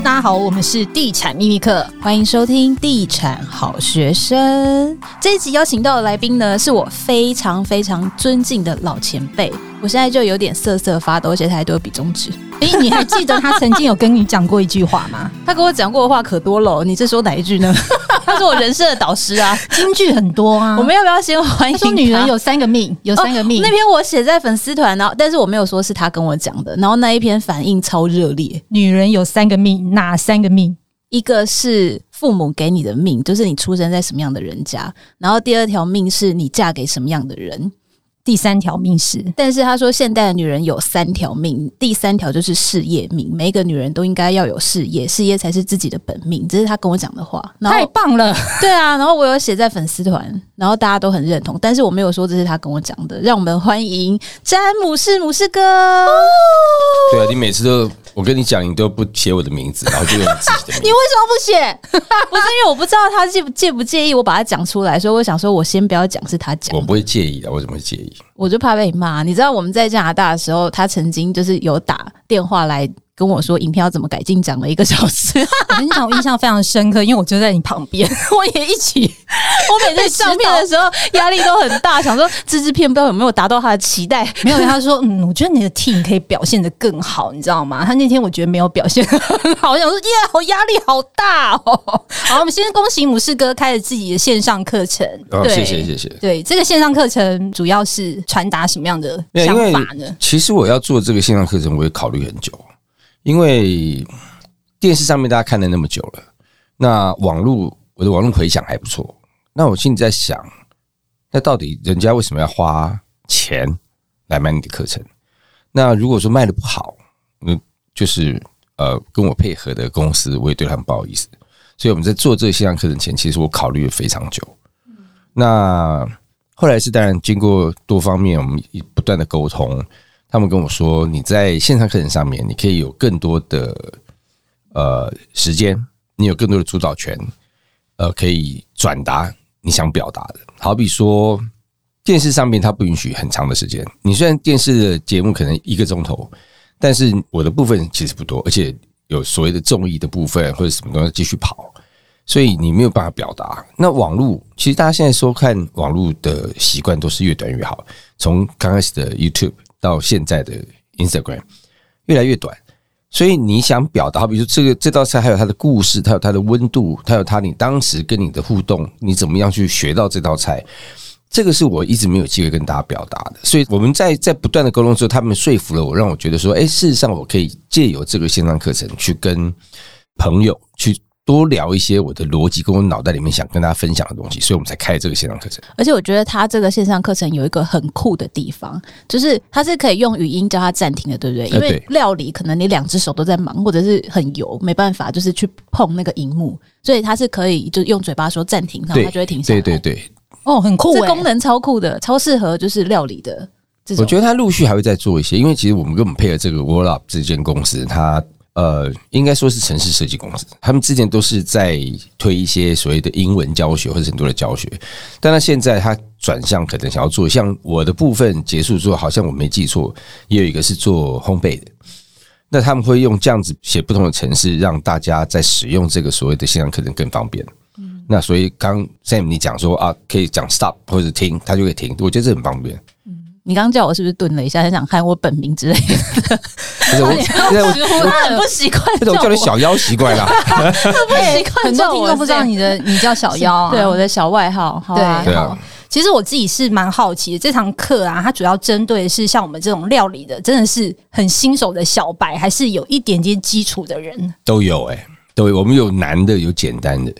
[0.00, 4.98] 大家好，我们是地产秘密课，欢迎收听地产好学生。
[5.20, 9.52] 这一集邀请到的来宾呢，是我非常非常尊敬的老前辈。
[9.82, 12.30] 我现在就有点瑟瑟发抖，而且他还都有比中指。
[12.60, 15.28] 诶，你还记得他曾经有跟你讲过一句话吗？
[15.44, 17.74] 他跟我讲过的话可多了，你这说哪一句呢？
[18.24, 20.76] 他是我人生的导师啊，金句很多啊。
[20.78, 21.76] 我们要不要先欢迎？
[21.76, 23.60] 说女人有三个命，有三个命。
[23.60, 26.76] 哦，那篇我写在粉丝团，然后但是我没有说是他跟我讲的。
[26.76, 28.62] 然后那一篇反应超热烈。
[28.68, 30.76] 女人有三个命，哪三个命？
[31.08, 34.94] 一个是父母给你的命，就是你出生在什么样的人家。
[35.18, 37.72] 然后第二条命是你嫁给什么样的人。
[38.24, 47.42] 第三条命是，但是他说现代的女人有三条命，第三条就是事业命，每一个女人都应该要有事业，事业才是自己的本命，这是他跟我讲的话。
[47.60, 53.20] 太棒了，对啊，然后我有写在粉丝团，然后大家都很认同，但是我没有说这是他跟我讲的。
[53.20, 56.06] 让我们欢迎詹姆士姆士哥。
[57.10, 57.90] 对啊，你每次都。
[58.14, 60.80] 我跟你讲，你都不写我的名字，然后就用自己的名字。
[60.84, 61.80] 你为什么不写？
[62.30, 66.76] 不是因为我不知道他介不介不介意我把他讲出来，所以我想说，我先不要讲是他讲。
[66.76, 68.12] 我不会介意的，我怎么会介意？
[68.34, 69.22] 我就怕被你骂。
[69.22, 72.88] 你知道我们在加拿大的时候，他曾经就是有打电话来。
[73.26, 75.38] 跟我说影片要怎么改进，讲了一个小时。
[75.70, 79.12] 我跟你讲，我印象非常深刻，因为我就在你旁边， 我也一起。
[79.68, 84.24] 我每次上片的时候压力都很大，想说这支片不知道有没有达到他的期待。
[84.42, 87.84] 没有，他说 嗯，我觉得你的 team 可以表现的更好，你知道吗？
[87.84, 89.18] 他那天我觉得没有表现很
[89.56, 92.04] 好，我想说耶，我压力好大哦。
[92.08, 95.06] 好，我们先恭喜母士哥开了自己的线上课程。
[95.30, 96.08] 哦，谢谢谢谢。
[96.20, 100.04] 对，这个线上课程主要是传达什么样的想法呢？
[100.18, 102.52] 其实我要做这个线上课程，我也考虑很久。
[103.22, 104.04] 因为
[104.80, 106.22] 电视上面大家看了那么久了，
[106.76, 109.14] 那网络我的网络回响还不错，
[109.52, 110.36] 那我心里在想，
[111.30, 113.66] 那到底人家为什么要花钱
[114.26, 115.00] 来买你的课程？
[115.70, 116.96] 那如果说卖的不好，
[117.38, 117.56] 那
[117.94, 118.42] 就是
[118.76, 121.28] 呃跟我配合的公司，我也对他们不好意思。
[121.78, 124.42] 所以我们在做这个线上课程前，其实我考虑了非常久。
[125.32, 126.04] 那
[126.54, 128.62] 后来是当然经过多方面我们
[128.94, 129.80] 不断的沟通。
[130.32, 133.92] 他们跟我说，你在线上课程上面，你可以有更多的
[134.72, 135.78] 呃时间，
[136.16, 137.14] 你有更多的主导权，
[137.96, 140.40] 呃，可以转达你想表达的。
[140.58, 141.38] 好比说，
[142.02, 143.86] 电视上面它不允许很长的时间。
[144.00, 146.30] 你虽然电视的节目可能一个钟头，
[146.78, 148.74] 但是我的部分其实不多，而且
[149.08, 151.70] 有所谓的综艺的部分或者什么东西继续跑，
[152.24, 153.62] 所以你没有办法表达。
[153.76, 157.84] 那网络其实大家现在收看网络的习惯都是越短越好，
[158.16, 159.52] 从刚开始的 YouTube。
[159.82, 160.54] 到现在的
[160.96, 161.40] Instagram
[162.06, 162.56] 越来越短，
[163.10, 170.64] 所以你想表达，比如说这个这道菜，还有它的故事，它有它的温度，它有它你当时跟你的互动，你怎么样去学到这道菜？
[171.28, 173.40] 这个是我一直没有机会跟大家表达的。
[173.42, 179.52] 所以我们在在不断的沟通之后，他们说服了我，让我觉得说，哎，事实上我可以借由这个线上课程去跟
[180.16, 180.96] 朋友去。
[181.24, 185.62] 多聊一些我的逻辑跟我脑袋里面想跟大家分享的东西，所以我们才开这个线上课程。
[185.76, 191.46] 而且我觉得他这个线上课程有一个很酷的地方，就是它是可以用语音叫他暂停的，对不对？
[191.48, 199.60] 因为料理可能你两只手都在忙，或者是很油，没办法，就是去碰那个荧幕，所以它是可以就用嘴巴说暂停，然后它就会停下来。
[199.60, 200.12] 对对对，
[200.42, 203.48] 哦，很酷，这功能超酷的，超适合就是料理的
[203.84, 204.02] 这种。
[204.02, 208.20] 我觉得他陆续还会再做一些，因为其实我们跟我们配合这个 Worlup 这间公司，它。
[208.54, 211.80] 呃，应该说是城市设计公司，他们之前都是在
[212.18, 214.70] 推一些所谓的英文教学或者很多的教学，
[215.20, 219.94] 但他现在他转向可能想要做，像我的部分结束之后，好像我没记错，
[220.28, 221.66] 也有一个是做烘焙的，
[222.50, 227.42] 那他们会用这样子写不同的城市，让大家在使用这个所谓的线上课程更方便。
[227.78, 232.78] 嗯，那所以刚 Sam 你讲说啊，可以讲 stop 或者停，他就可以停，我觉得这很方便。
[233.44, 236.38] 你刚刚叫我是不是顿了一下，很想看我本名之类的？
[236.90, 238.82] 不是我， 我很不习惯。
[239.00, 241.64] 这种叫你小妖习惯了，不习惯。
[241.64, 243.70] 很多听众不知道你的，你叫小妖啊？
[243.74, 244.82] 对，我的小外号。
[244.94, 245.58] 对对啊。
[245.88, 254.34] 其实我自己是蛮好奇的，这堂课啊，它主要针对的是像我们这种料理的，真的是很新手的小白，还是有一点点基础的人？
[254.42, 255.58] 都有哎、欸，都有。
[255.58, 257.12] 我们有难的，有简单的。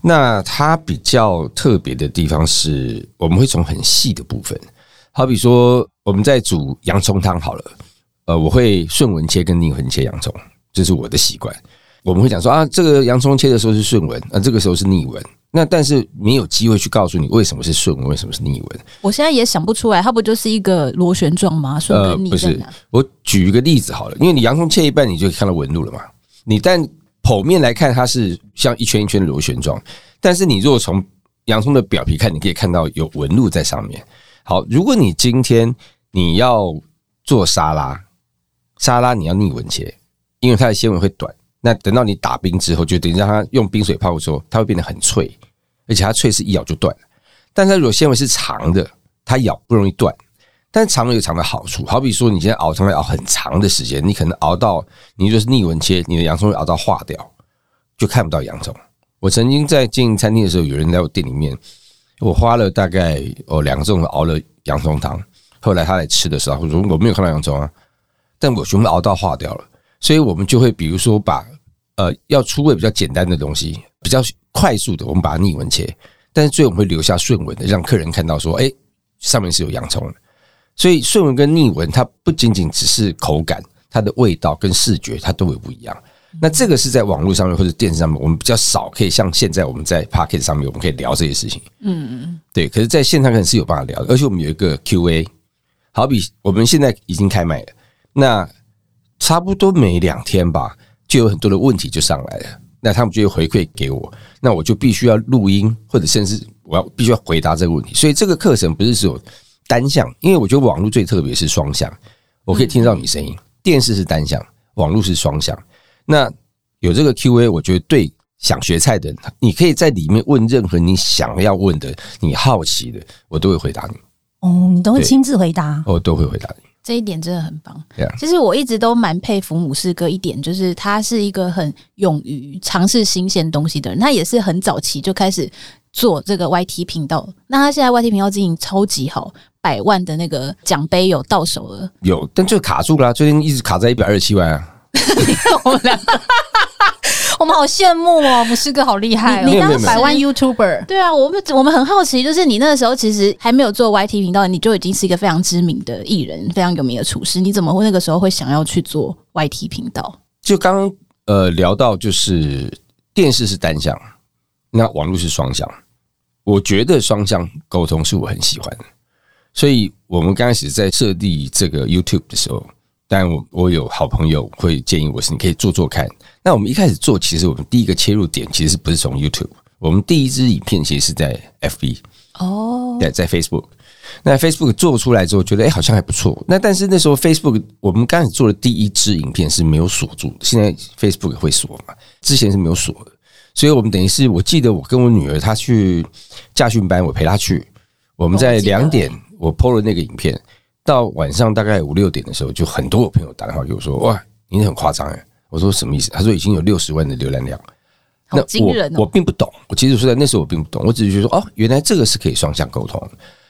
[0.00, 4.58] 那它比较特别的地方是，我们会从很细的部分。
[5.12, 7.64] 好比说，我们在煮洋葱汤好了，
[8.26, 10.32] 呃，我会顺纹切跟逆纹切洋葱，
[10.72, 11.54] 这是我的习惯。
[12.04, 15.22] 我们会讲说啊，这个洋葱切的时候是顺纹，啊，这个时候是逆纹。
[15.50, 18.80] 那但是没有机会去告诉你为什么是顺纹，为什么是逆纹。
[19.00, 21.80] 我现在也想不出来，它不就是一个螺旋状吗？
[21.80, 22.30] 顺纹逆。
[22.30, 22.60] 呃，不是，
[22.90, 26.00] 我举一个例子好了，因为你洋葱切一半，你就看到纹路了嘛。
[26.44, 26.86] 你但
[27.22, 29.82] 剖面来看，它是像一圈一圈的螺旋状，
[30.20, 31.02] 但是你如果从
[31.46, 34.02] 洋葱的表皮看，你可以看到有纹路在上面。
[34.48, 35.76] 好，如果你今天
[36.10, 36.74] 你要
[37.22, 38.02] 做沙拉，
[38.78, 39.94] 沙拉你要逆纹切，
[40.40, 41.30] 因为它的纤维会短，
[41.60, 45.30] 那等到你打冰之后，就等于让它用冰水泡的时候，它会变得很脆，
[45.86, 46.96] 而且它脆是一咬就断。
[47.52, 48.90] 但它如果纤维是长的，
[49.22, 50.16] 它咬不容易断。
[50.70, 54.82] 但长有长的好处，好比说你现在熬汤要熬很长的时间，你可能熬到
[55.16, 57.32] 你就是逆纹切，你的洋葱会熬到化掉，
[57.98, 58.74] 就看不到洋葱。
[59.20, 61.54] 我曾经在经营餐厅的时候，有人在我店里面，
[62.20, 65.20] 我花了大概哦两个钟头熬了洋葱汤。
[65.60, 67.70] 后来他来吃的时候，我说我没有看到洋葱啊，
[68.38, 69.64] 但我全部熬到化掉了。
[70.00, 71.44] 所以我们就会比如说把
[71.96, 74.22] 呃要出味比较简单的东西，比较
[74.52, 75.92] 快速的，我们把它逆纹切，
[76.32, 78.70] 但是最后我们会留下顺纹的，让客人看到说，哎，
[79.18, 80.14] 上面是有洋葱的。
[80.76, 83.60] 所以顺纹跟逆纹，它不仅仅只是口感，
[83.90, 85.96] 它的味道跟视觉它都会不一样。
[86.40, 91.62] 那这个是在网络上面或者电视上面，我们比较少可以像现在我们在 p o c k e t 上面，我们可以聊这些事情。
[91.80, 92.68] 嗯嗯，对。
[92.68, 95.26] 可是，在线上可能是有办法聊的，而且我们有一个 Q&A，
[95.90, 97.66] 好比我们现在已经开麦了，
[98.12, 98.48] 那
[99.18, 100.76] 差不多每两天吧，
[101.08, 107.94] 就有很多的问题就上来了，那他们就会回馈给我，那我就必须要录音，或者甚至我要必须要回答这个问题。
[107.94, 109.18] 所以这个课程不是只有
[109.66, 111.90] 单向，因为我觉得网络最特别是双向，
[112.44, 113.34] 我可以听到你声音。
[113.62, 115.58] 电视是单向，网络是双向。
[116.10, 116.32] 那
[116.80, 123.96] 有这个 Q&A，我觉得对想学菜的人，你可以在里面问任何你想要问的、你好奇的，我都会回答你。
[124.40, 125.84] 哦，你都会亲自回答？
[125.84, 126.62] 我都会回答你。
[126.82, 127.78] 这一点真的很棒。
[127.94, 133.98] 对啊，其实我一直都蛮佩服姆士哥一点，就是他是一个很勇于尝试新鲜东西的人。
[133.98, 135.50] 他也是很早期就开始
[135.92, 141.90] 做这个 YT 频道，那他现在 YT 频道经营超级好，百万的那个奖杯有到手了。
[142.00, 144.76] 有，但就卡住了，最近一直卡在一百二十七万啊。
[145.64, 146.20] 我们两个，
[147.38, 148.44] 我们好羡慕哦！
[148.48, 149.46] 不是哥好厉害哦！
[149.46, 160.20] 你当百万 YouTuber，对啊，我们我们很好奇，就是你那个时候其实还没有做 YT 频道，你就已经是一个非常知名的艺人，非常有名的厨师，你怎么会那个时候会想要去做 YT 频道？
[160.42, 160.92] 就刚刚
[161.26, 162.72] 呃聊到，就是
[163.12, 163.96] 电视是单向，
[164.70, 165.68] 那网络是双向。
[166.44, 168.84] 我觉得双向沟通是我很喜欢的，
[169.52, 172.66] 所以我们刚开始在设立这个 YouTube 的时候。
[173.08, 176.06] 但我我有好朋友会建议我是你可以做做看。
[176.44, 181.96] 那我们一开始做，其实我们第一个切入点其实不是从 YouTube，我们第一支影片其实是在 FB
[182.38, 183.64] 哦，对，在 Facebook。
[184.22, 186.42] 那 Facebook 做出来之后，觉得哎好像还不错。
[186.46, 191.94] 那但是那时候 Facebook 我们刚开始做的第一支影片是没有锁住的，现在 Facebook 会锁嘛？
[192.20, 193.12] 之前是没有锁的，
[193.54, 196.04] 所以我们等于是我记得我跟我女儿她去
[196.54, 197.66] 驾训班，我陪她去，
[198.16, 200.38] 我们在两点我 PO 了那个影片。
[200.88, 207.60] 到晚上大概五六点的时候，就很多我朋友打电话给我说：“哇，你很夸张哎！”我说：“什么意思？”他说：“已经有六十万的浏览量。”
[208.26, 209.00] 好惊人哦！
[209.00, 212.98] 我我并不懂，我其实说在那时候我并不懂，我只是觉得说：“哦，原来这个是可以双向沟通。”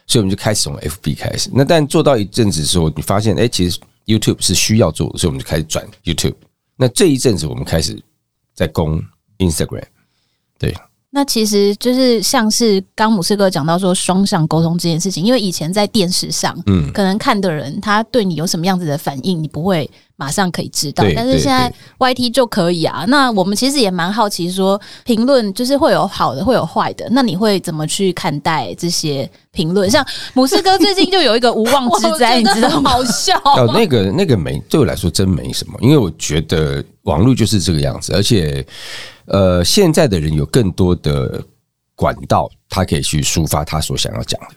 [0.09, 1.49] 所以我们就开始从 FB 开始。
[1.53, 6.35] 那但做到一阵子的时候，你发现哎，其实 YouTube 是需要做的，所以我们就开始转 YouTube。
[6.77, 8.01] 那这一阵子我们开始
[8.55, 9.01] 在攻
[9.39, 9.85] Instagram，
[10.59, 10.75] 对。
[11.11, 21.03] 那其实就是像是刚姆斯哥讲到说双向沟通这件事情，因为以前在电视上，嗯，可能看的人他对你有什么样子的反应，你不会马上可以知道。
[21.17, 23.07] 但是现在 YT 就可以啊。
[23.09, 27.09] 那我们其实也蛮好奇，说评论就是会有好的，会有坏的。
[27.11, 29.91] 那你会怎么去看待这些评论？
[29.91, 32.91] 像姆斯哥最近就有一个无妄之灾， 你知道吗？
[32.91, 33.35] 好笑。
[33.47, 38.63] 哦，那个那个没对我来说真没什么，因为我觉得网络就是这个样子，而且。
[39.29, 41.43] 呃，现在的人有更多的
[41.95, 44.49] 管道，他可以去抒发他所想要讲的。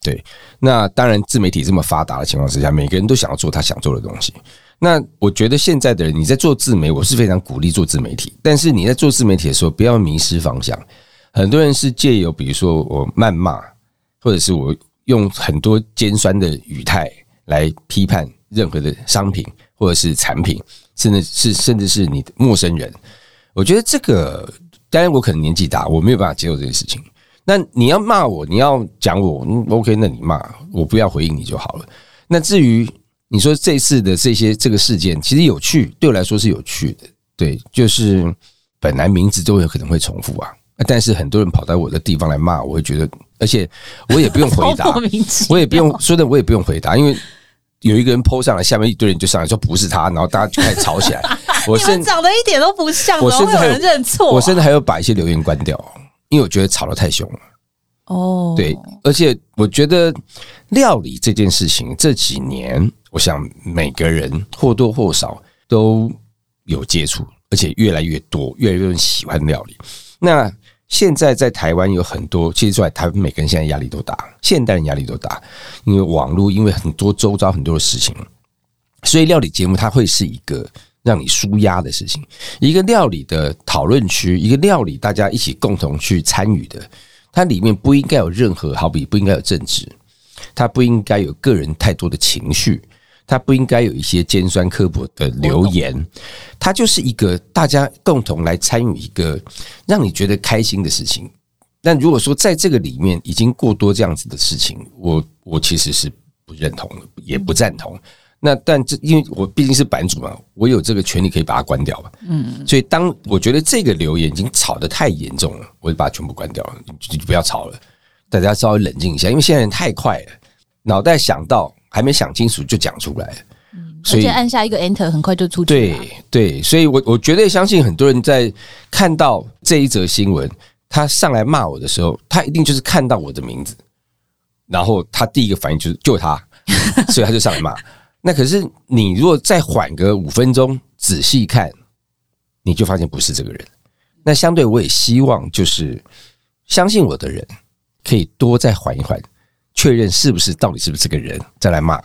[0.00, 0.24] 对，
[0.60, 4.32] 那当然，自媒体这么发达的情况之下，每个人都想要做他想做的东西。
[4.78, 8.32] 那我觉得现在的人，你在做自媒，我是非常鼓励做自媒体。
[8.40, 10.78] 但是你在做自媒体的时候，不要迷失方向。
[11.32, 13.60] 很多人是借由比如说我谩骂，
[14.20, 14.74] 或者是我
[15.06, 17.10] 用很多尖酸的语态
[17.46, 20.62] 来批判任何的商品或者是产品，
[20.94, 22.90] 甚至是甚至是你的陌生人。
[23.58, 24.48] 我觉得这个，
[24.88, 27.02] 当然我可能年纪大，我没有办法接受这件事情。
[27.42, 30.40] 那你要骂我，你要讲我，嗯，OK，那你骂
[30.72, 31.84] 我，不要回应你就好了。
[32.28, 32.88] 那至于
[33.26, 37.08] 你说这次的这些这个事件，其实有趣，对我来说是有趣的。
[37.36, 38.32] 对，就是
[38.78, 40.52] 本来名字都有可能会重复啊，
[40.86, 43.10] 但是很多人跑到我的地方来骂，我会觉得，
[43.40, 43.68] 而且
[44.10, 44.94] 我也不用回答，
[45.50, 47.16] 我也不用说的，我也不用回答，因为。
[47.80, 51.22] 有一个人 po 上来，下面一堆人就上来说不是他，然后大家就开始吵起来。
[51.66, 55.78] 我甚至长得一点都不像，我甚至还有人认错，我甚至还有把一些留言关掉，
[56.28, 57.38] 因为我觉得吵得太凶了。
[58.06, 60.12] 哦，对，而且我觉得
[60.70, 66.10] 料理这件事情这几年，我想每个人或多或少都
[66.64, 69.76] 有接触，而且越来越多，越来越多人喜欢料理。
[70.18, 70.50] 那
[70.88, 75.40] 现在在台湾有很多，其实出来台湾每个人现在压力都大，现代人压力都大，
[75.84, 78.14] 因为网络，因为很多周遭很多的事情，
[79.02, 80.66] 所以料理节目它会是一个
[81.02, 82.24] 让你舒压的事情。
[82.58, 86.82] 一个料理的讨论区，一个料理大家一起共同去参与的，
[87.30, 89.86] 它里面不应该有任何，好比不应该有政治，
[90.54, 92.80] 它不应该有个人太多的情绪。
[93.28, 95.94] 它不应该有一些尖酸刻薄的留言，
[96.58, 99.38] 他就是一个大家共同来参与一个
[99.86, 101.30] 让你觉得开心的事情。
[101.82, 106.10] 但如果说在这个里面已经过多这样子的事情，我我其实是
[106.46, 108.00] 不认同的，也不赞同。
[108.40, 112.10] 那但这因为我毕竟是版主嘛，我有这个权利可以把它关掉嘛。
[112.26, 117.78] 嗯，所以当我觉得这个留言已经吵得太严重了，我就把它全部关掉了，就不要吵了，
[118.30, 120.32] 大家稍微冷静一下，因为现在人太快了，
[120.82, 121.74] 脑袋想到。
[121.88, 125.68] 还没想清楚就讲出来，嗯，而且按下一个 Enter 很快就出去。
[125.68, 128.52] 对对，所以我我绝对相信很多人在
[128.90, 130.50] 看到这一则新闻，
[130.88, 133.74] 他上来骂我的时候，他一定就是看到我的名字，
[134.66, 136.36] 然后他第一个反应就是就他，
[137.08, 137.74] 所以他就上来骂。
[138.20, 141.70] 那可是你如果再缓个五分钟，仔细看，
[142.62, 143.66] 你就发现不是这个人。
[144.24, 146.02] 那相对我也希望就是
[146.66, 147.46] 相信我的人
[148.04, 149.18] 可以多再缓一缓。
[149.78, 151.98] 确认是不是到底是不是这个人再来骂，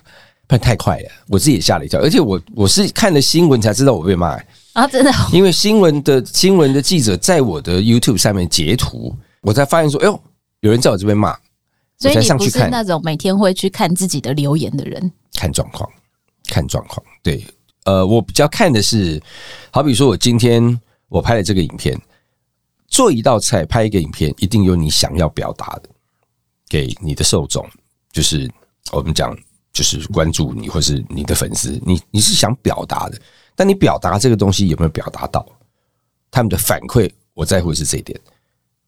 [0.45, 1.99] 不然太快了，我自己也吓了一跳。
[1.99, 4.39] 而且我我是看了新闻才知道我被骂
[4.73, 10.21] 啊，真的，因为新闻的新闻的记者在我的 YouTube 上面截图，我才发现说，哎呦，
[10.59, 11.35] 有人在我这边骂，
[11.97, 15.89] 所以你不是那种每天会去看自己的留言的人，看状况，
[16.49, 17.03] 看状况。
[17.23, 17.43] 对，
[17.85, 19.19] 呃，我比较看的是，
[19.71, 21.99] 好比说我今天我拍了这个影片，
[22.87, 25.89] 做一道菜，拍一个影片，一定有你想要表达的。
[26.73, 27.63] 给你的受众，
[28.11, 28.49] 就是
[28.91, 29.37] 我们讲，
[29.71, 33.21] 就是关注你或是你的粉丝，你你是想表达的，
[33.55, 35.45] 但你表达这个东西有没有表达到？
[36.31, 38.19] 他们的反馈，我在乎的是这一点。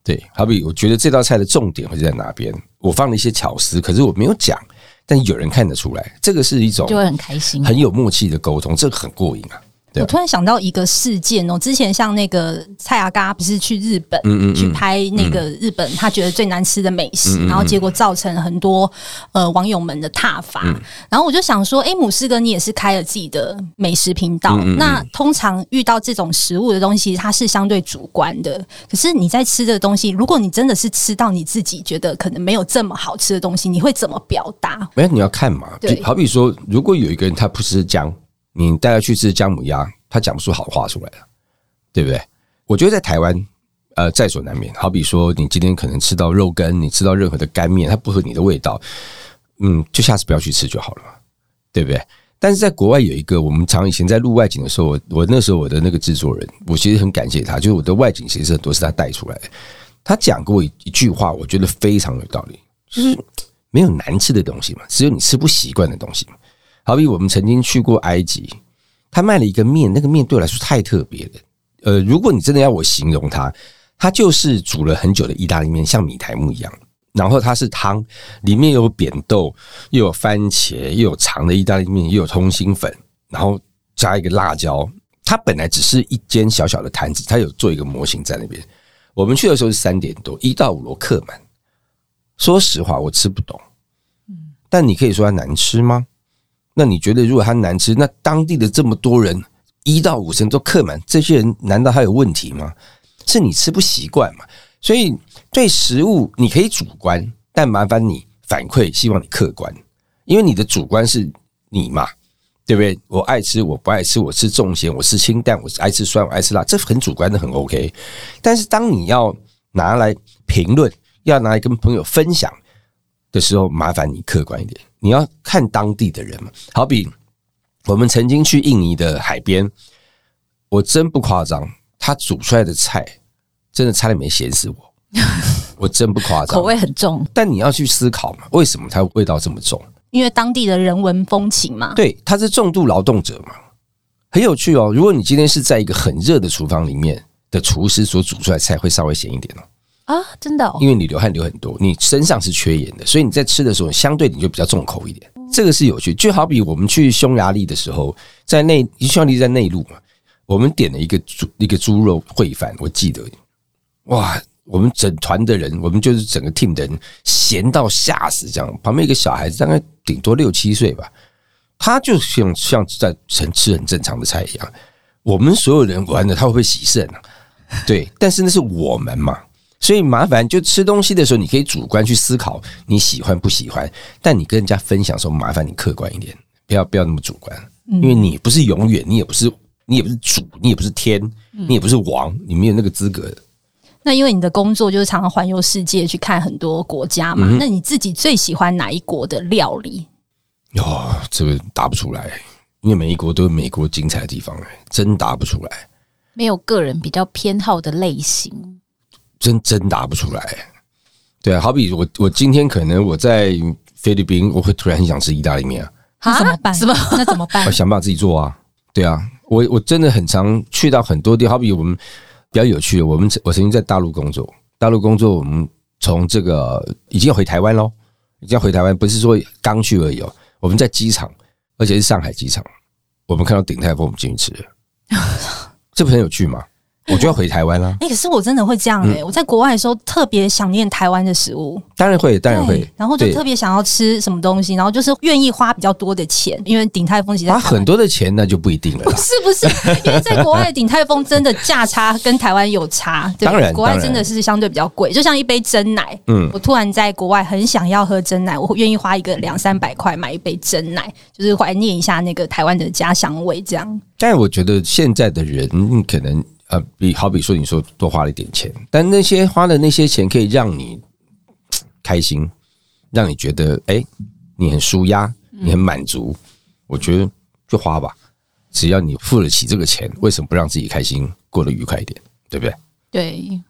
[0.04, 4.60] 对，好比我觉得这道菜的重点会在哪边，我放了一些巧思，可是我没有讲，
[5.06, 9.62] 但有人看得出来，这个是一种就会很开心、很有默契的沟通，这个很过瘾啊。
[10.02, 18.92] 我突然想到一个事件哦，之前像那个蔡阿嘎不是去日本，嗯嗯，去拍那个日本他觉得最难吃的美食，然后结果造成很多
[19.32, 20.62] 呃网友们的挞伐。
[21.10, 28.64] 然后我就想说，哎，姆斯哥你也是开了自己的美食频道，那通常遇到这种食物的东西，它是相对主观的。
[28.90, 34.88] 可是你在吃的东西，如果你真的是吃到你自己觉得可能没有这么好吃的东西，你会怎么表达？
[34.96, 35.70] 没有，你要看嘛。
[35.80, 38.14] 对，好比说，如果有一个人他不吃姜。
[38.58, 41.28] 你带他去吃姜母鸭，他讲不出好话出来了，
[41.92, 42.22] 对不对？
[42.66, 43.48] 我觉得在台湾，
[43.96, 44.74] 呃，在所难免。
[44.76, 48.80] 好比说，你今天可能吃到肉羹，你吃到任何的干面，它不合你的味道，
[49.60, 51.10] 嗯，就下次不要去吃就好了嘛，
[51.74, 52.02] 对不对？
[52.40, 59.50] 但是在国外有一个，我们常以前在录外景的时候，我我那时候我的那个制作人，我其实很感谢他，就是我的外景其实很多是他带出来的。
[60.04, 62.60] 他讲过一一句话，我觉得非常有道理，
[62.90, 63.18] 就是
[63.72, 66.36] 没有难吃的东西嘛，只有你吃不习惯的东西嘛。
[66.88, 68.48] 好比我们曾经去过埃及，
[69.10, 71.32] 他卖了一个面，那个面对我来说太特别了。
[71.82, 73.51] 呃，如果你真的要我形容它，
[73.98, 76.72] 它就是煮了很久的意大利面，像米苔木一样。
[77.12, 78.06] 然后它是汤，
[78.44, 79.51] 里面有扁豆，
[79.89, 82.96] 又有番茄，又有长的意大利面，又有通心粉，
[83.30, 83.60] 然后
[83.96, 84.88] 加一个辣椒。
[85.24, 88.62] 它本来只是一间小小的摊子，它有做一个模型在那边。
[89.15, 91.42] 我们去的时候是三点多，一到五楼客满。
[92.38, 93.60] 说实话，我吃不懂。
[94.30, 96.06] 嗯但你可以说它难吃吗？
[96.77, 99.41] 那你觉得，如果它难吃，那当地的这么多人
[99.86, 102.72] 一到五成都客满，这些人难道还有问题吗？
[103.25, 104.46] 是你吃不习惯嘛？
[104.82, 105.15] 所以
[105.51, 109.74] 对食物你可以主观，但麻烦你反馈，希望你客观，
[110.25, 111.32] 因为你的主观是
[111.70, 112.08] 你嘛，
[112.65, 113.00] 对不对？
[113.08, 117.91] 我爱吃，我不爱吃，我吃重咸，我吃清淡，我爱吃酸，我爱吃辣，这很主观的，很 OK。
[118.41, 119.34] 但是当你要
[119.72, 120.13] 拿来
[120.46, 120.91] 评论，
[121.24, 122.51] 要拿来跟朋友分享
[123.36, 124.80] 的时候，麻烦你客观一点。
[125.00, 127.06] 你要看当地的人嘛，好比
[127.86, 129.70] 我们曾经去印尼的海边，
[130.70, 133.06] 我真不夸张，他煮出来的菜
[133.74, 134.75] 真的差点没咸死我，
[135.77, 137.27] 我真不夸张，口味很重。
[137.34, 139.80] 但你要去思考嘛，为什么它味道这么重？
[140.12, 141.94] 因为当地的人文风情嘛。
[141.94, 143.54] 对，他是重度劳动者嘛，
[144.32, 144.94] 很有趣哦。
[144.96, 149.62] 如果你今天是在一个很热的厨房里面的厨师所煮出来的菜，会稍微咸一点哦。
[150.06, 155.32] 啊，真的，哦，因为你流汗流很多，你身上是缺盐的，所以你在吃的时候相对你就比较重口一点。
[155.52, 159.98] 这个是有趣，就好比我们去匈牙利的时候，在内匈牙利在内陆嘛，
[160.46, 163.24] 我们点了一个猪一个猪肉烩饭，我记得，
[164.06, 171.12] 哇，我们整团的人，我们就是整个 team 的人，咸到吓死，这样旁边一个小孩子大概顶多六七岁吧，
[171.80, 174.74] 他就像像在吃吃很正常的菜一样，
[175.24, 177.22] 我们所有人玩的他会不会洗肾啊？
[177.88, 179.40] 对，但是那是我们嘛。
[179.86, 183.88] 所以麻烦，就吃东西的时候，你可以主观去思考你喜欢不喜欢，
[184.20, 189.48] 但你跟人家分享的时候，麻烦你客观一点，不要不要那么主观，因为你不是永远，你也不是
[189.86, 193.32] 你也不是主，你也不是天，你也不是王，你没有那个资格。
[194.01, 200.08] 那因为你的工作就是常常环游世界去看很多国家嘛，嗯、那你自己最喜欢哪一国的料理？
[200.77, 202.42] 哦，这个答不出来，
[202.82, 205.70] 因为每一国都有美国精彩的地方，真答不出来。
[206.34, 208.51] 没有个人比较偏好的类型，
[209.39, 210.58] 真真答不出来。
[211.42, 213.54] 对啊，好比我我今天可能我在
[213.96, 215.92] 菲律宾，我会突然很想吃意大利面啊，
[216.25, 216.74] 那怎么办？
[216.74, 216.94] 是吧？
[217.12, 217.65] 那怎么办？
[217.68, 218.58] 我想办法自己做啊。
[218.94, 221.98] 对啊，我我真的很常去到很多地，好比我们。
[222.51, 225.68] 比较有趣的，我们我曾经在大陆工作，大陆工作，我们
[226.00, 227.92] 从这个已经要回台湾喽，
[228.39, 230.36] 已经要回台湾，不是说刚去而已哦。
[230.62, 231.30] 我们在机场，
[231.77, 232.63] 而且是上海机场，
[233.25, 234.70] 我们看到鼎泰丰，我们进去吃了，
[235.92, 236.63] 这不很有趣吗？
[237.08, 237.96] 我就要回台湾了。
[238.00, 239.24] 哎，可是我真的会这样哎！
[239.24, 242.88] 我在国外的时候特别想念台湾的食物，当然会，当然会。
[242.98, 249.04] 然后就特别想要吃什么东西，然后就是愿意花比较多的钱，因为鼎泰丰其实花很多的钱那就不一定了。
[249.04, 249.68] 不是不 是，
[250.04, 253.32] 因为在国外的鼎泰丰真的价差跟台湾有差。
[253.38, 256.20] 当然，国外真的是相对比较贵，就像一杯真奶。
[256.26, 263.62] 嗯，我突然在国外很想要喝真奶，我愿意花一个两三百块买一杯真奶，就是怀念一下那个台湾的家乡味。
[263.62, 264.02] 这样。
[264.18, 265.70] 但我觉得现在的人
[266.08, 266.44] 可能。
[266.69, 271.00] 呃，比好比说，你说多花了一点钱，但那些花的那些钱可以让你
[272.01, 272.50] 开心，
[273.12, 274.07] 让你觉得哎、欸，
[274.57, 276.36] 你很舒压，你很满足，
[276.88, 277.29] 我觉得
[277.67, 278.10] 就花吧，
[278.72, 282.19] 只要你付得起这个钱，为什么不让自己开心，过得愉快一点，
[282.50, 282.74] 对不对？
[283.12, 283.62] 对，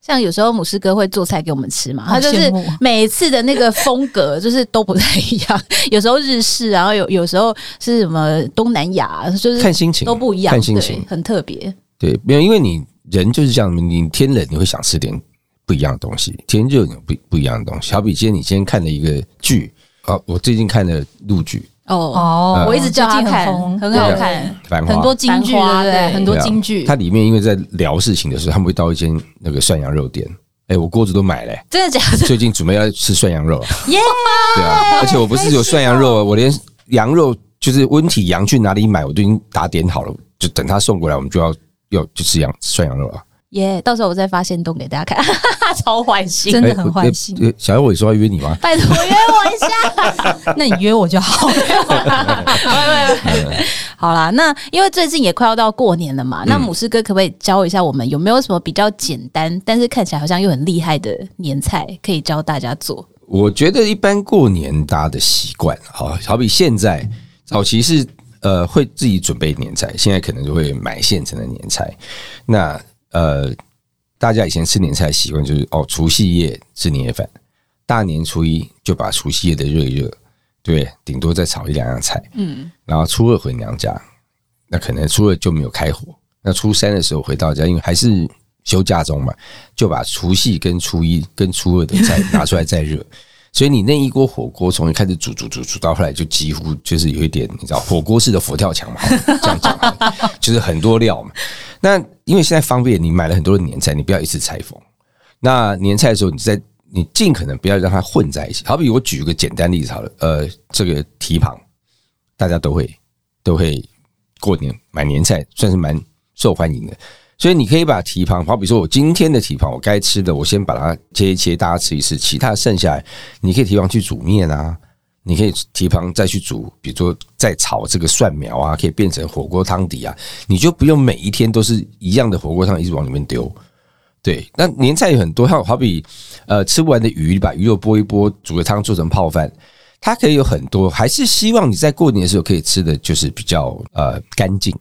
[0.00, 11.74] 像有时候母狮哥会做菜给我们吃嘛，他就是每次的那个风格就是都不太一样， 有时候日式，然后有有时候是什么东南亚，就是看心情，都不一样，看心情，很特别。
[12.04, 15.18] 对，没有，因为你人就是这样，你天冷你会想吃点
[15.64, 17.92] 不一样的东西，天热有不不一样的东西。
[17.94, 23.46] 好比今天你今天看了一个剧啊，我最近看了陆剧哦哦，我一直叫他看，
[23.78, 26.84] 很好看，很多金句，对对，很多京剧。
[26.84, 30.26] 它里面因为在聊事情的时候，他们会到一间那个涮羊肉店，
[30.66, 32.18] 哎，我锅子都买了，真的假的？
[32.18, 33.98] 最近准备要吃涮羊肉， 耶！
[34.56, 36.52] 对啊，而且我不是有涮羊肉，我连
[36.86, 41.54] 羊肉就是温体羊去哪里买，我都已经打点好了，就等他送过来，我们就要。
[41.90, 43.22] 有就吃羊涮羊肉啊！
[43.50, 45.24] 耶，到时候我再发现动给大家看，
[45.76, 47.54] 超欢喜，真的很坏心。
[47.56, 48.56] 小伟说要约你吗？
[48.60, 49.68] 拜托约我一下，
[50.58, 51.54] 那你约我就好了。
[53.96, 63.08] 好啦，那因为最近也快要到过年了嘛，那姆斯哥可不可以教一下我们有没有什么比较简单，但是看起来好像又很厉害的年菜可以教大家做？
[63.28, 67.08] 我觉得一般过年大家的习惯，好好比现在
[67.44, 68.04] 早期是。
[68.44, 71.90] 呃，会自己准备年菜，现在可能就会买现成的年菜。
[72.44, 72.78] 那
[73.10, 73.50] 呃，
[74.18, 77.26] 大家以前吃年菜的习惯就是哦，除夕夜吃年夜饭，
[77.86, 80.12] 大年初一就把除夕夜的热一热，
[80.62, 83.98] 对，顶多再炒一两样菜，嗯，然后初二回娘家，
[84.68, 88.28] 那可能初二就没有开火，那初三的时候回到家，因为还是
[88.64, 89.34] 休假中嘛，
[89.74, 93.02] 就把除夕跟初一跟初二的菜 拿出来再热。
[93.54, 99.00] 所以你那一锅火锅从一开始煮煮煮煮到后来就几乎就是有一点你知道火锅式的佛跳墙嘛，
[99.40, 99.78] 这样讲，
[100.40, 101.30] 就是很多料嘛。
[101.80, 104.76] 那因为现在方便，你买了很多的年菜，你不要一次拆封。
[105.38, 108.64] 那年菜的时候，你在你尽可能不要让它混在一起。
[108.66, 111.56] 好比我举一个简单例子好了，呃，这个蹄膀
[112.36, 112.92] 大家都会
[113.44, 113.80] 都会
[114.40, 115.96] 过年买年菜，算是蛮
[116.34, 116.96] 受欢迎的。
[117.36, 122.16] 所以你可以把蹄膀，好比说我今天的蹄膀，我该吃的，我先把它切一切，大家吃一吃。
[122.16, 123.04] 其他剩下来，
[123.40, 124.76] 你可以蹄膀去煮面啊，
[125.24, 130.16] 你可以蹄膀再去煮，比如说再炒这个蒜苗啊，可以变成火锅汤底啊。
[130.46, 133.52] 你就不用每一天都是一样的火锅汤一直往里面丢。
[134.22, 136.02] 对，那年菜有很多，好好比
[136.46, 139.52] 呃吃不完的鱼，把鱼肉剥一剥，煮个汤做成泡饭，
[140.00, 140.88] 它可以有很多。
[140.88, 144.74] 还是希望你在过年的时候可以吃的就是比较呃干净。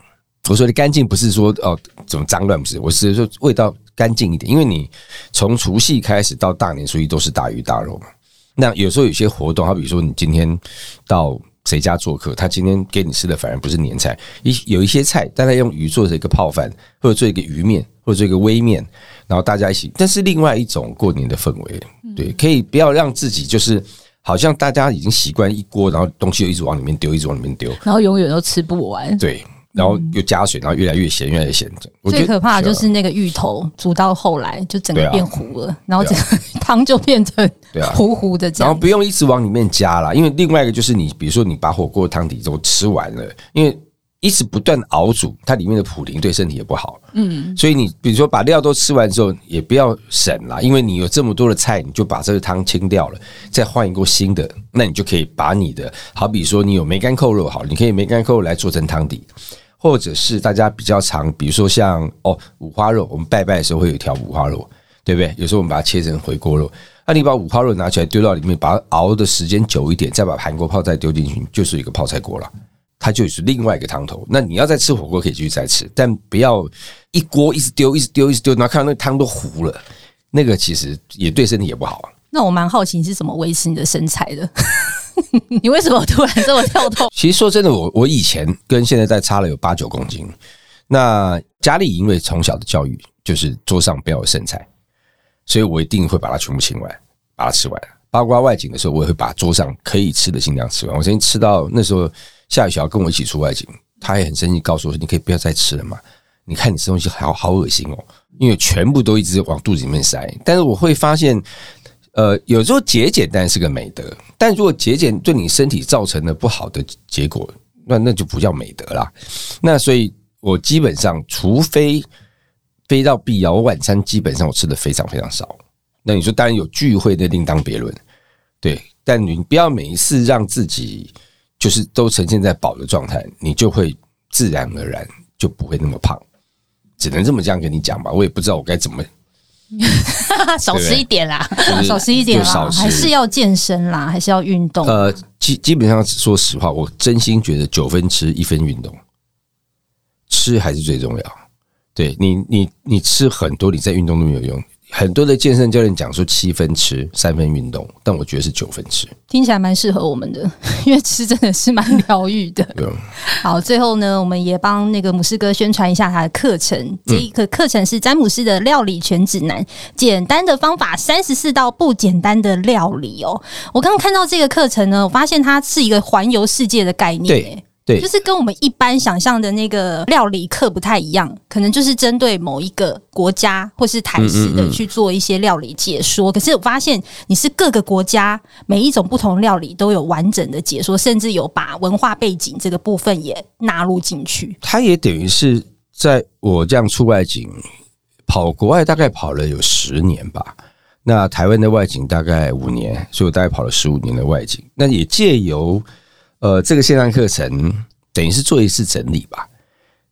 [0.49, 4.89] 我说的干净不是说哦怎么脏乱不是，我是说味道干净一点，因为你
[5.31, 8.07] 从除夕开始到大年初一都是大鱼大肉嘛。
[8.55, 10.59] 那有时候有些活动，好比说你今天
[11.07, 18.85] 到谁家做客，他今天给你吃的反而不是年菜，一有一些菜，大概用鱼做成一个泡饭，或者做一个鱼面，或者做一个微面，
[19.27, 21.79] 然后大家一起，但是另外一种过年的氛围，
[22.15, 23.81] 对，可以不要让自己就是
[24.21, 29.41] 好像大家已经习惯一锅，然后东西又一直往里面丢，一直往里面丢，然后永远都吃不完，对。
[29.73, 31.69] 然后又加水，然后越来越咸，越来越咸。
[32.03, 36.23] 最可怕的就是那个芋头煮到后来就整个变糊了，然后整个
[36.61, 37.49] 汤就变成
[37.95, 38.69] 糊糊的这样。
[38.69, 43.75] 然后不用一直往里面加了，因为另外一个就是你，比如说你把火锅汤底都吃完了，因为
[44.19, 46.97] 一直不断熬煮，它里面的普林对身体也不好。
[47.13, 59.25] 嗯，所以你比如说把料都吃完之后，也不要省了，因为你有这么多的菜，你就把这个汤清掉了，再换一锅新的，那你就可以把你的好比说你有梅干扣肉好，你可以梅干扣肉来做成汤底。
[59.83, 64.65] 或者是大家比较常，比如说像哦五花肉，我们拜拜的时候会有一条五花肉，
[65.03, 65.35] 对不对？
[65.37, 66.71] 有时候我们把它切成回锅肉，
[67.05, 72.49] 那你把五花肉拿起来丢到里面，把它熬的时间久一点，再把韩国泡菜丢进去，就是一个泡菜锅了，
[72.97, 74.25] 它就是另外一个汤头。
[74.29, 76.65] 那你要再吃火锅可以继续再吃，但不要
[77.11, 79.81] 一锅一直丢，一直丢，一直丢，然后看到那汤都糊了，
[80.31, 82.09] 那个其实也对身体也不好啊。
[82.29, 84.49] 那我蛮好奇你是怎么维持你的身材的？
[85.61, 87.09] 你为什么突然这么跳动？
[87.15, 90.27] 其实说真的，我我以前跟现在在差了有八九公斤。
[90.87, 94.67] 那家里因为从小的教育就是桌上不要有剩菜，
[95.45, 96.99] 所以我一定会把它全部清完，
[97.35, 97.81] 把它吃完。
[98.11, 100.95] 包括外景的时候，我也会把桌上可以吃的尽量吃完。
[100.95, 102.07] 我曾经吃到那时候
[102.49, 103.67] 夏雨乔跟我一起出外景，
[103.99, 105.97] 他也很生气，告诉我说：“你可以不要再吃了嘛？
[106.45, 107.97] 你看你吃东西好好恶心哦，
[108.37, 111.41] 因为全部都一直往肚子里面塞。”但是我会发现。
[112.13, 114.03] 呃，有时候节俭当然是个美德，
[114.37, 117.51] 但如果节俭对你身体造成了不好的结果，
[117.85, 119.11] 那那就不叫美德啦。
[119.61, 122.03] 那所以，我基本上除非
[122.87, 125.57] 非到必要，我晚餐基本上我吃的非常非常少。
[126.03, 127.93] 那你说，当然有聚会那另当别论，
[128.59, 128.79] 对。
[129.05, 131.13] 但你不要每一次让自己
[131.59, 133.93] 就是都呈现在饱的状态，你就会
[134.29, 135.05] 自然而然
[135.37, 136.17] 就不会那么胖。
[136.97, 139.03] 只能这么这样跟你讲吧，我也不知道我该怎么。
[140.59, 141.49] 少吃一点啦，
[141.83, 144.85] 少吃一点啦，还是要健身啦，还是要运动。
[144.87, 148.95] 呃，基基本上说实话，我真心觉得九分吃一分运动，
[150.29, 151.23] 吃还是最重要。
[151.93, 154.63] 对你，你你吃很多，你在运动都没有用。
[154.95, 160.49] 很多的健身教练讲说七分吃三分运动，但我觉得是九分吃，听起来蛮适合我们的，
[160.85, 162.63] 因为吃真的是蛮疗愈的。
[162.75, 162.87] 对。
[163.41, 166.97] 好，最后呢，我们也帮那个姆斯哥宣传一下他的课程。
[167.07, 173.41] 这一个课程是詹姆斯的料理全指南，简单的方法，三十四道不简单的料理哦。
[173.73, 177.25] 我刚刚看到这个课程呢，我发现它是一个环游世界的概念。
[177.25, 177.63] 对。
[177.85, 186.31] 对，就是跟我们一般想象的那个料理课不太一样，可能就是针对某一个国家或是台式的去做一些料理解说。
[186.31, 194.57] 可是我发现你是各个国家每一种不同料理都有完整的解说，甚至有把文化背景这个部分也纳入进去。
[194.61, 195.61] 它也等于是
[195.93, 197.49] 在我这样出外景
[198.25, 200.55] 跑国外，大概跑了有十年吧。
[201.03, 204.63] 那台湾的外景大概五年，所以我大概跑了十五年的外景。
[204.73, 205.83] 那也借由。
[206.43, 207.73] 呃，这个线上课程
[208.11, 209.47] 等于是做一次整理吧。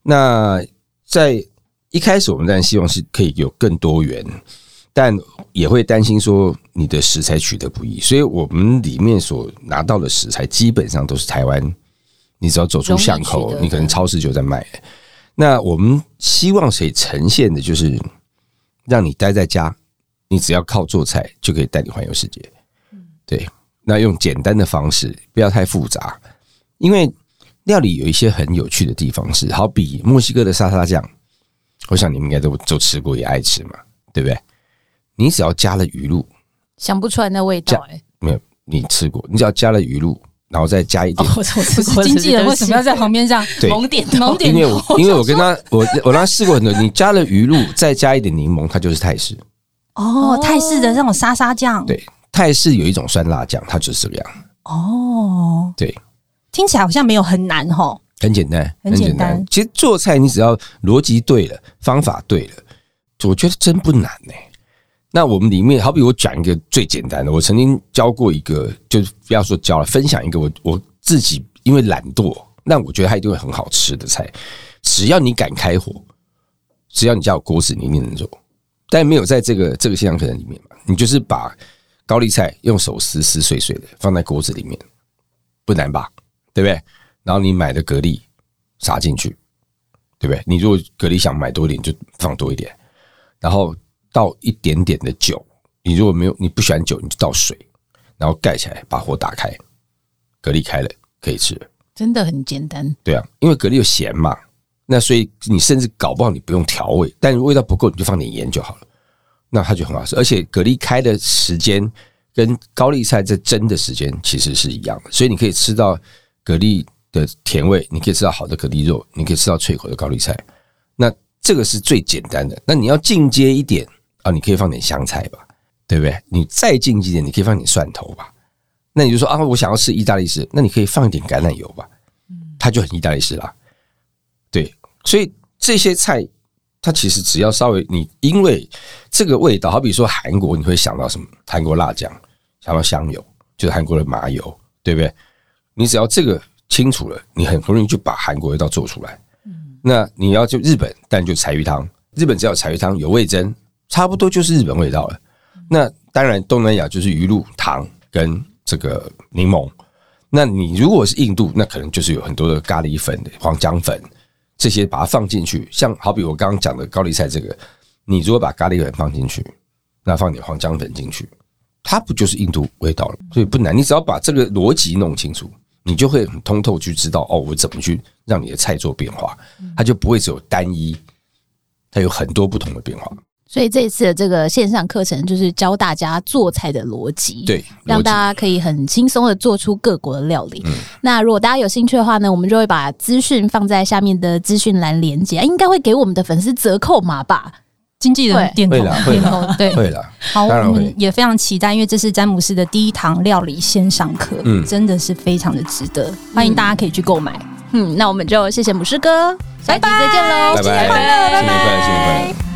[0.02, 0.63] 那
[1.06, 1.46] 在
[1.89, 4.26] 一开始，我们当然希望是可以有更多元，
[4.94, 5.13] 但
[5.52, 11.62] 也会担心说你的食材取得不易，所以我们里面所拿到的食材基本上都是台湾。
[12.39, 14.65] 你只要走出巷口，你可能超市就在卖。
[15.36, 18.00] 那我们希望谁呈现的就是
[18.86, 19.76] 让你待在家，
[20.30, 22.41] 你只要靠做菜就可以带你环游世界。
[23.26, 23.46] 对。
[23.84, 26.20] 那用简单的方式，不要太复杂，
[26.78, 27.12] 因为
[27.63, 31.04] 料理有一些很有趣的地方，是好比墨西哥的沙沙酱，
[31.89, 33.72] 我想你们应该都都吃过，也爱吃嘛，
[34.13, 34.38] 对不对？
[35.15, 36.28] 你只要加了鱼露，
[36.78, 44.56] 想不出来那味道哎、欸，没有，你吃过，你只要加了鱼露，然后再加一点，我吃过，经纪人为什么要在旁边这样 猛点猛点？
[44.56, 49.38] 因为我因为我跟他，我我让他试过很多，你加了鱼露，再加一点柠檬，它就是泰式。
[49.96, 52.04] 哦，泰式的那种沙沙酱，对。
[52.32, 54.32] 泰式有一种酸辣酱，它就是这个样。
[54.63, 55.94] 哦，对，
[56.52, 59.44] 听起来好像没有很难哈，很简单，很简单。
[59.50, 62.54] 其实做菜你只要逻辑对了，方法对了，
[63.24, 64.34] 我觉得真不难呢。
[65.12, 74.32] 那我们里面，好比我讲一个最简单的，我曾经教过一个，就不要说教了，分享一个我我自己因为懒惰，那我觉得它一定会很好吃的菜。
[74.84, 75.91] 只要你敢开火，
[76.88, 78.30] 只要你家有锅子，你一定能做。
[78.89, 81.52] 但没有在这个这个现象可能里面嘛，你就是把。
[82.06, 84.78] 高丽菜用手撕撕碎碎的，放在锅子里面，
[85.66, 86.10] 不难吧？
[86.54, 86.82] 对不对？
[87.24, 88.20] 然后你买的蛤蜊
[88.80, 89.30] 撒进去，
[90.20, 90.44] 对不对？
[90.46, 92.76] 你如果蛤蜊想买多一点，就放多一点。
[93.40, 93.76] 然后
[94.12, 95.44] 倒一点点的酒，
[95.84, 97.58] 你如果没有你不喜欢酒，你就倒水，
[98.18, 99.50] 然后盖起来，把火打开，
[100.42, 100.90] 蛤蜊开了，
[101.22, 101.68] 可以吃了。
[101.96, 102.96] 真的很简单。
[103.04, 104.38] 对啊，因为蛤蜊有咸嘛，
[104.86, 108.88] 那所以你甚至搞不好你不用调味，但味道不够，你就放点盐就好了。
[109.54, 111.92] 那它就很好吃，而且蛤蜊开的时间
[112.34, 115.94] 跟高丽菜在蒸的时间其实是一样的，所以你可以吃到
[116.46, 120.34] 蛤蜊的甜味，你可以吃到好的蛤蜊肉，你可以吃到脆口的高丽菜。
[120.96, 122.58] 那这个是最简单的。
[122.66, 123.86] 那你要进阶一点
[124.24, 125.46] 啊，你可以放点香菜吧，
[125.86, 126.18] 对不对？
[126.30, 128.34] 你再进阶一点，你可以放点蒜头吧。
[128.94, 131.86] 那你就说啊，我想要吃意大利式，那你可以放一点橄榄油吧，
[132.58, 133.54] 它就很意大利式啦。
[134.50, 136.26] 对，所以这些菜。
[136.82, 138.67] 它其实只要稍微你，因为
[139.10, 141.28] 这个味道，好比说韩国，你会想到什么？
[141.46, 142.12] 韩国辣酱，
[142.60, 143.24] 想到香油，
[143.56, 144.41] 就是韩国的麻油，
[144.82, 145.13] 对不对？
[145.76, 149.20] 你只要这个清楚了，你很容易就把韩国味道做出来。
[149.84, 153.54] 那你要就日本，但就柴鱼汤，日本只要柴鱼汤有味噌，
[153.89, 155.20] 差不多就是日本味道了。
[155.70, 159.70] 那当然东南亚就是鱼露糖跟这个柠檬。
[160.30, 164.02] 那你如果是印度，那可能就是有很多的咖喱粉、黄姜粉
[164.62, 165.67] 这些，把它放进去。
[165.71, 167.58] 像好比我刚刚讲的高丽菜这个，
[168.06, 169.43] 你如果把咖喱粉放进去，
[170.04, 171.28] 那放点黄姜粉进去，
[171.82, 173.17] 它不就是印度味道了？
[173.34, 175.50] 所以不难，你只要把这个逻辑弄清楚，
[175.82, 179.36] 你就会很通透去知道哦，我怎么去让你的菜做变化，
[179.76, 180.95] 它就不会只有单一，
[181.89, 183.12] 它有很多不同的变化。
[183.52, 190.62] 所以这一次的这个线上课程就是教大家做菜的逻辑，对，让大家可以很轻松的做出各国的料理。
[190.66, 197.52] 嗯、那如果大家有兴趣的话呢，我们就会把资讯放在下面的资讯栏连接，应该会给我们的粉丝折扣码吧？
[198.00, 200.02] 经纪人点头，点头，对，会了。
[200.32, 207.38] 好，我们也非常期待，因为这是詹姆斯的第一堂料理线上课，嗯，真的是非常的值得，欢迎大家可以去购买。
[207.74, 212.51] 嗯，那我们就谢谢姆师哥，拜拜再见喽，拜拜，新年快乐，新年快乐，新年快乐。